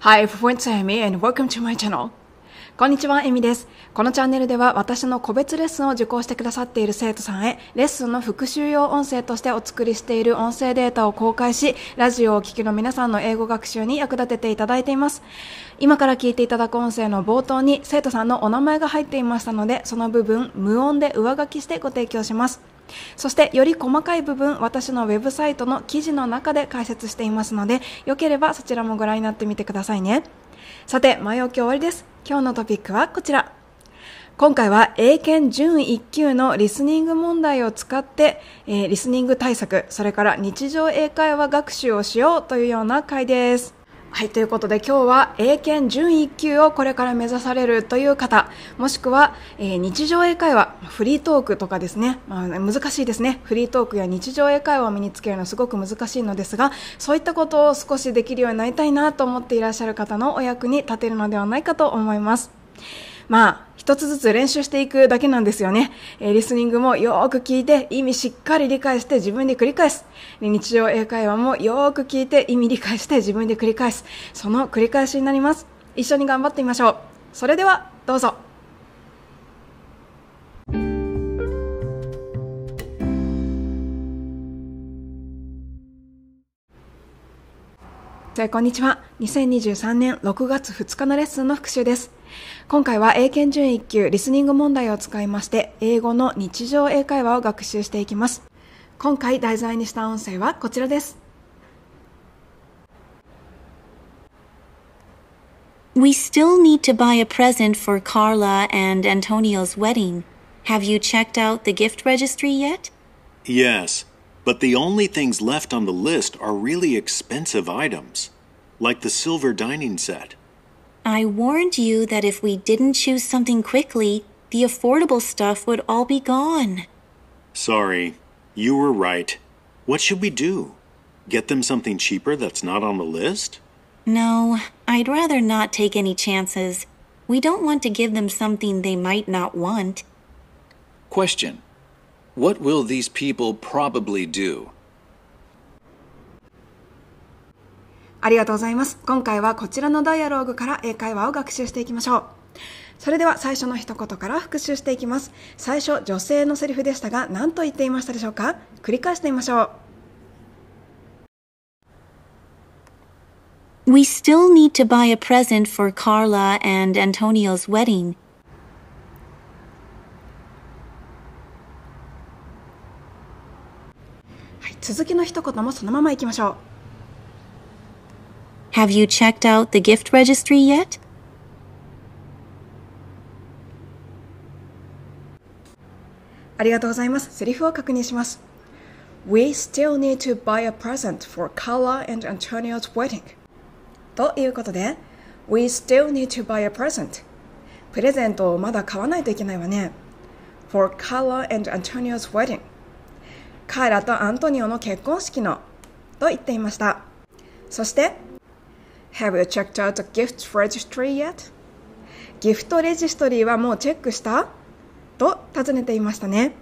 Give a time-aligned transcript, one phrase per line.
[0.00, 2.12] Hi everyone, Amy and welcome to my channel.
[2.78, 3.68] こんにちは、エミです。
[3.94, 15.22] このチャンネルでは私の個別レッスンを受講してくださっている生徒さんへ、レッスンの復習用音声としてお作りしている音声データを公開し、ラジオをお聞きの皆さんの英語学習に役立てていただいています。
[15.78, 22.60] 今から聞いていただく音声の冒頭に生徒さんのお名前が入っていましたので、その部分、無音で上書きしてご提供します。
[23.16, 30.24] そしてより細かい部分、私のウェブサイトの記事の中で解説していますので、よければそちらもご覧になってみてくださいね。
[30.86, 32.15] さて、前置き終わりです。
[32.28, 33.52] 今日のトピックはこちら。
[34.36, 43.85] 今回は英検準1級のリスニング問題を使って、えー、リスニング対策、それから日常英会話学習をしようというような回です。
[44.10, 53.40] はい、ということで今日は英検準1級をこれから目指されるという方、もしくは、えー、日常英会話、フリートークとかですね、まあ、難しいですね。
[53.44, 62.50] フリートークや日常英会話を身につけるのすごく難しいのですが、そういったことを少しできるようになりたいなと思っていらっしゃる方のお役に立てるのではないかと思います。
[63.28, 65.92] まあ、一つずつ練習していくだけなんですよね。
[66.18, 70.04] えー、リスニングもよーく聞いて、意味しっかり理解して自分で繰り返す。
[70.40, 74.04] 日常英会話もよーく聞いて、意味理解して自分で繰り返す。
[74.34, 75.68] その繰り返しになります。
[75.94, 76.96] 一緒に頑張ってみましょう。
[77.32, 78.45] それでは、どうぞ。
[88.36, 89.00] こんにちは。
[89.20, 92.10] 2023年6月2日のレッスンの復習です。
[92.68, 98.42] 今回は英検準1級リスニング問題を使いまして、英語の日常英会話を学習していきます。
[98.98, 101.16] 今回題材にした音声はこちらです。
[105.94, 110.24] We still need to buy a present for Carla and Antonio's wedding.
[110.64, 112.90] Have you checked out the gift registry yet?
[113.46, 114.04] Yes.
[114.46, 118.30] But the only things left on the list are really expensive items,
[118.78, 120.36] like the silver dining set.
[121.04, 126.04] I warned you that if we didn't choose something quickly, the affordable stuff would all
[126.04, 126.86] be gone.
[127.54, 128.14] Sorry,
[128.54, 129.36] you were right.
[129.84, 130.76] What should we do?
[131.28, 133.58] Get them something cheaper that's not on the list?
[134.06, 136.86] No, I'd rather not take any chances.
[137.26, 140.04] We don't want to give them something they might not want.
[141.10, 141.62] Question
[142.36, 144.68] what will these people probably do?
[148.20, 148.98] ありがとうございます。
[149.06, 152.24] 今回はこちらのダイアローグから英会話を学習していきましょう。
[152.98, 155.30] それでは最初の一言から復習していきます。
[155.56, 158.56] 最初、女性のセリフでしたが、何と言っていましたでしょうか？
[158.82, 159.70] 繰り返してみましょ
[163.86, 163.92] う。
[163.92, 168.16] We still need to buy a present for Carla and Antonio's wedding.
[174.86, 176.54] 続きの一言もそのままいきましょう。
[178.76, 181.00] Have you checked out the gift registry yet?
[186.56, 187.36] ありがとうございます。
[187.36, 188.40] セリフを確認します。
[189.28, 193.22] We still need to buy a present for Carla and Antonio's wedding.
[194.14, 194.96] ということで、
[195.48, 197.24] We still need to buy a present.
[197.90, 199.90] プレゼントをまだ買わないといけないわね。
[200.68, 202.60] For Carla and Antonio's wedding.
[203.66, 205.58] カーラとアントニオの結婚式の
[206.18, 207.00] と言っていました。
[207.68, 208.12] そして、
[209.14, 211.52] Have you checked out the gift registry yet?
[212.40, 214.48] ギフトレジストリーはもうチェックした？
[215.18, 216.52] と尋ねていましたね。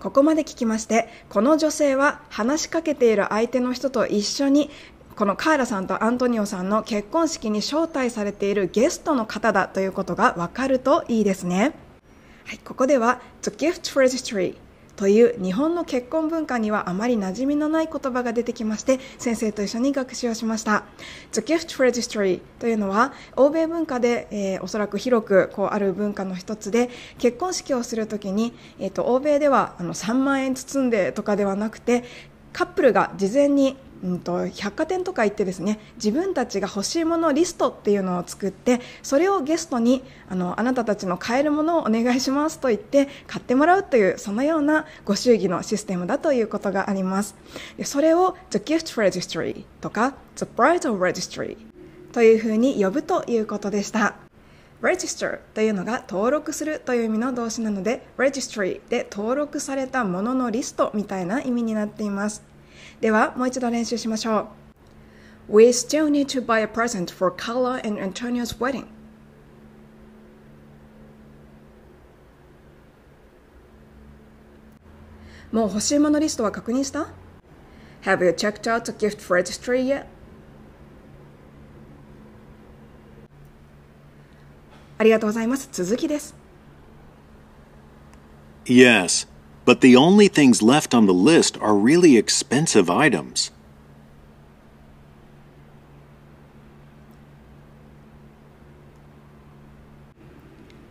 [0.00, 4.70] ここまで聞きまして、この女性は話しかけている相手の人と一緒に
[5.16, 11.72] このカーラさんとアントニオさんの結婚式に招待されているゲストの方だということがわかるといいですね。
[12.44, 14.56] はい、ここでは The Gift Registry
[14.96, 20.84] という日本の結婚文化にはあまり馴染みのない言葉が出てきまして先生と一緒に学習をしました。
[21.32, 32.04] The Gift Registry というのは欧米文化で、えー、おそらく広くこうある文化の一つで結婚式をするときに、えーと、欧米ではあの3万円包んでとかではなくて
[32.52, 47.34] カップルが事前にうんと、百貨店とか行ってですね自分たちが欲しいものリストっていうのを作ってそれをゲストにあのあなたたちの買えるものをお願いしますと言って買ってもらうというそのようなご祝儀のシステムだということがあります。
[47.76, 51.56] でそれを The Gift Registry とか The Bridal Registry
[52.12, 54.16] というふうに呼ぶということでした。
[54.82, 62.53] Register というのが登録するという意味の動詞なので registry で登録されたもののリストみたいな意味になっています。
[63.00, 64.48] では、もう一度練習しましょ
[65.48, 65.58] う。
[65.58, 68.86] We still need to buy a present for Carla and Antonio's wedding.
[75.52, 77.08] もう欲しいものリストは確認した
[78.02, 80.06] ?Have you checked out the gift registry yet?
[84.98, 85.68] ありがとうございます。
[85.70, 86.34] 続きです。
[88.64, 89.28] Yes,
[89.65, 93.51] but the only things left on the list are really expensive items.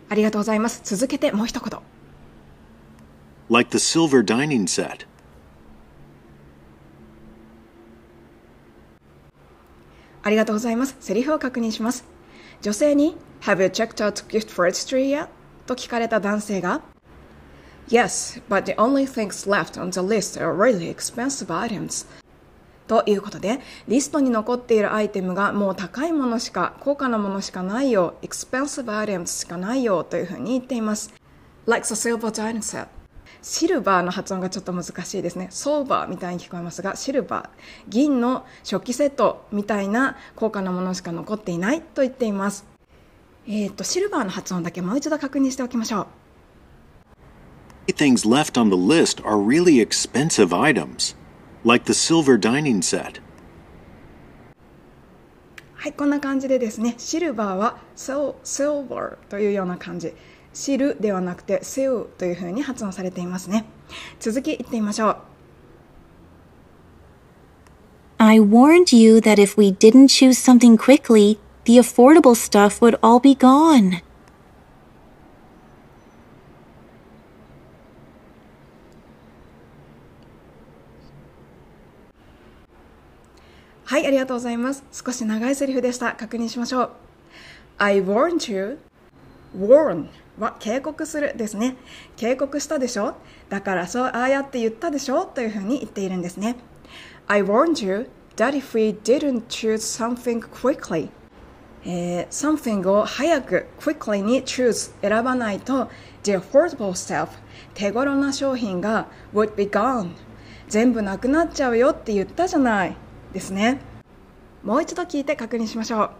[0.09, 0.81] ありがとうございます。
[0.83, 1.79] 続けてもう一言。
[3.49, 5.05] Like the silver dining set.
[10.23, 10.95] ありがとうございます。
[10.99, 12.05] セリフを確認します。
[12.61, 15.27] 女性に Have you checked out gift registry yet?
[15.65, 16.81] と聞かれた男性が
[17.88, 22.06] Yes, but the only things left on the list are really expensive items.
[22.86, 31.12] ということで、リストに残っているアイテムがもう高いものしか、高価なものしかないよ、expensive items しかないよというふうに言っています。
[31.66, 32.88] Like the silver dining set.
[33.42, 35.48] シルバーの発音がちょっと難しいですね。
[35.50, 37.48] ソーバーみたいに聞こえますが、シルバー。
[37.88, 42.64] 銀の食器セットみたいな高価なものしか残っていないと言っています。
[43.46, 46.06] えっ、と、シルバーの発音だけもう一度確認しておきましょう。
[47.87, 51.15] Things left on the list are really expensive items.
[51.65, 53.21] Like the silver dining set.
[55.75, 60.13] はい、こんな感じでですね、シルバーは sil- silver というような感じ。
[60.53, 63.65] シルではなくて sil というふうに発音されていますね。
[64.19, 65.17] 続き言ってみましょう。
[68.17, 73.19] I warned you that if we didn't choose something quickly, the affordable stuff would all
[73.19, 74.01] be gone.
[83.86, 84.82] はい、ありがとうございます。
[84.92, 86.12] 少し長いセリフでした。
[86.14, 86.90] 確認しましょう。
[87.76, 88.78] I warned you.
[89.58, 90.06] warn
[90.38, 91.76] は警告するですね。
[92.16, 93.14] 警告したでしょ？
[93.50, 95.26] だからそう、ああやって言ったでしょ？
[95.26, 96.56] というふうに言っているんですね。
[97.26, 101.10] I warned you that if we didn't choose something quickly
[101.84, 105.90] えー something を早く quickly に choose 選ばないと
[106.22, 107.28] the affordable stuff
[107.74, 110.12] 手頃な商品が would be gone
[110.68, 112.96] 全部なくなっちゃうよって言ったじゃない
[113.34, 113.80] ですね
[114.62, 116.10] もう一度聞いて確認しましょう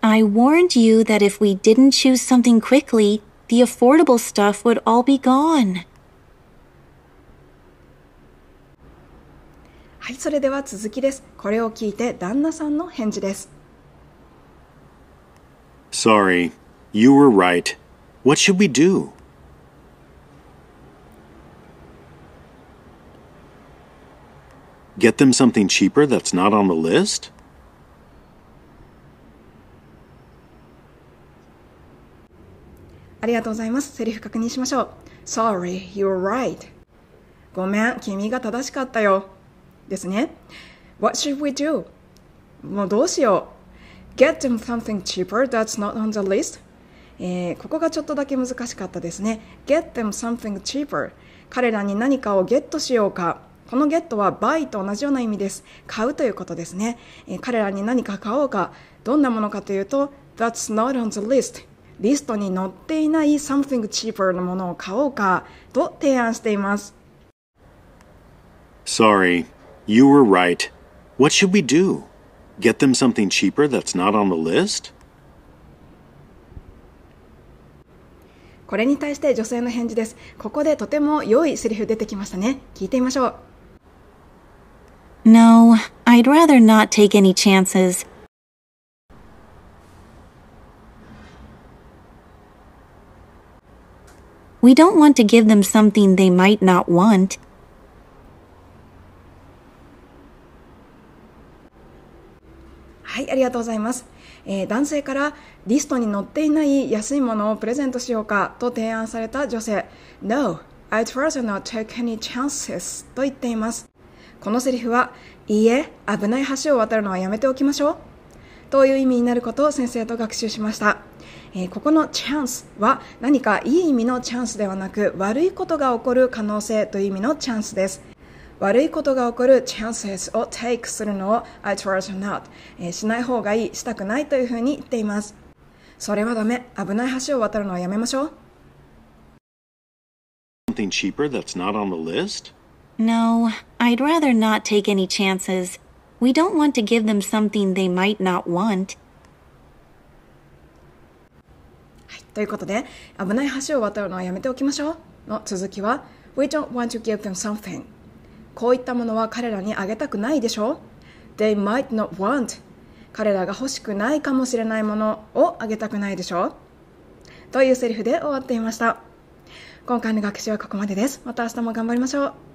[0.00, 5.02] I warned you that if we didn't choose something quickly, the affordable stuff would all
[5.02, 5.84] be gone.
[9.98, 13.50] はいそれでは続きですこれを聞いて旦那さんの返事です
[15.90, 16.52] Sorry,
[16.92, 17.76] you were right.
[18.24, 19.10] What should we do?
[24.98, 27.30] Get them something cheaper that's not on the list?
[33.20, 34.88] ありがとうございますセリフ確認しましょう
[35.24, 36.68] Sorry, you're right
[37.54, 39.26] ごめん君が正しかったよ
[39.88, 40.30] ですね
[41.00, 41.84] What should we do?
[42.64, 43.48] もうどうしよ
[44.16, 46.60] う Get them something cheaper that's not on the list
[47.20, 51.12] えーここがちょっとだけ難しかったですね Get them something cheaper
[51.50, 55.62] 彼らに何かをゲットしようかこのゲットは buy と同じような意味です。
[55.86, 58.72] 買うということですね、えー彼らに何か買おうか
[59.04, 61.66] どんなものかというと That's not on the list
[62.00, 66.94] リストに載っていない something cheaper のものを買おうかと提案しています。
[68.86, 69.44] Sorry,
[69.86, 70.70] you were right.
[71.18, 72.04] What should we do?
[72.58, 74.94] Get them something cheaper that's not on the list?
[78.66, 80.16] これに対して女性の返事です。
[80.38, 82.60] ここでとても良いセリフ出てきましたね。
[82.74, 83.34] 聞いてみましょう
[85.28, 88.06] No, I'd rather not take any chances.
[94.62, 97.38] We don't want to give them something they might not want.
[103.02, 104.06] はい、ありがとうございます。
[104.46, 105.34] えー男性から
[105.66, 109.84] リストに載っていない安いものをプレゼントしようかと提案された女性
[110.22, 113.97] No, I'd rather not take any chances と言っています。
[114.40, 115.12] このセリフは、
[115.48, 117.96] いいえ、危ない橋を渡るのはやめておきましょう。
[118.70, 120.98] という意味になることを先生と学習しました。
[121.54, 128.02] えーここのチャンスは何かいい意味のチャンスではなく悪いことが起こる可能性という意味のチャンスです。
[128.60, 132.42] 悪いことが起こる chances を take するのを I trust not、
[132.78, 135.34] えーしない方がいい、したくないというふうに言っています。
[135.98, 136.66] それはダメ。
[136.76, 138.32] 危ない橋を渡るのはやめましょう。
[140.70, 142.57] Something cheaper that's not on the list?
[142.98, 145.78] No, I'd rather not take any chances.
[146.18, 148.96] We don't want to give them something they might not want.
[152.34, 152.86] ということで、
[153.18, 154.96] 危ない橋を渡るのはやめておきましょう。
[155.28, 156.04] の続きは、
[156.36, 157.84] We don't want to give them something.
[158.56, 160.80] こういったものは彼らにあげたくないでしょ
[161.36, 162.60] They might not want.
[163.12, 166.56] 彼らが欲しくないかもしれないものをあげたくないでしょ
[167.52, 168.98] というセリフで終わっていました。
[169.86, 171.22] 今回の学習はここまでです。
[171.24, 172.47] また明日も頑張りましょう。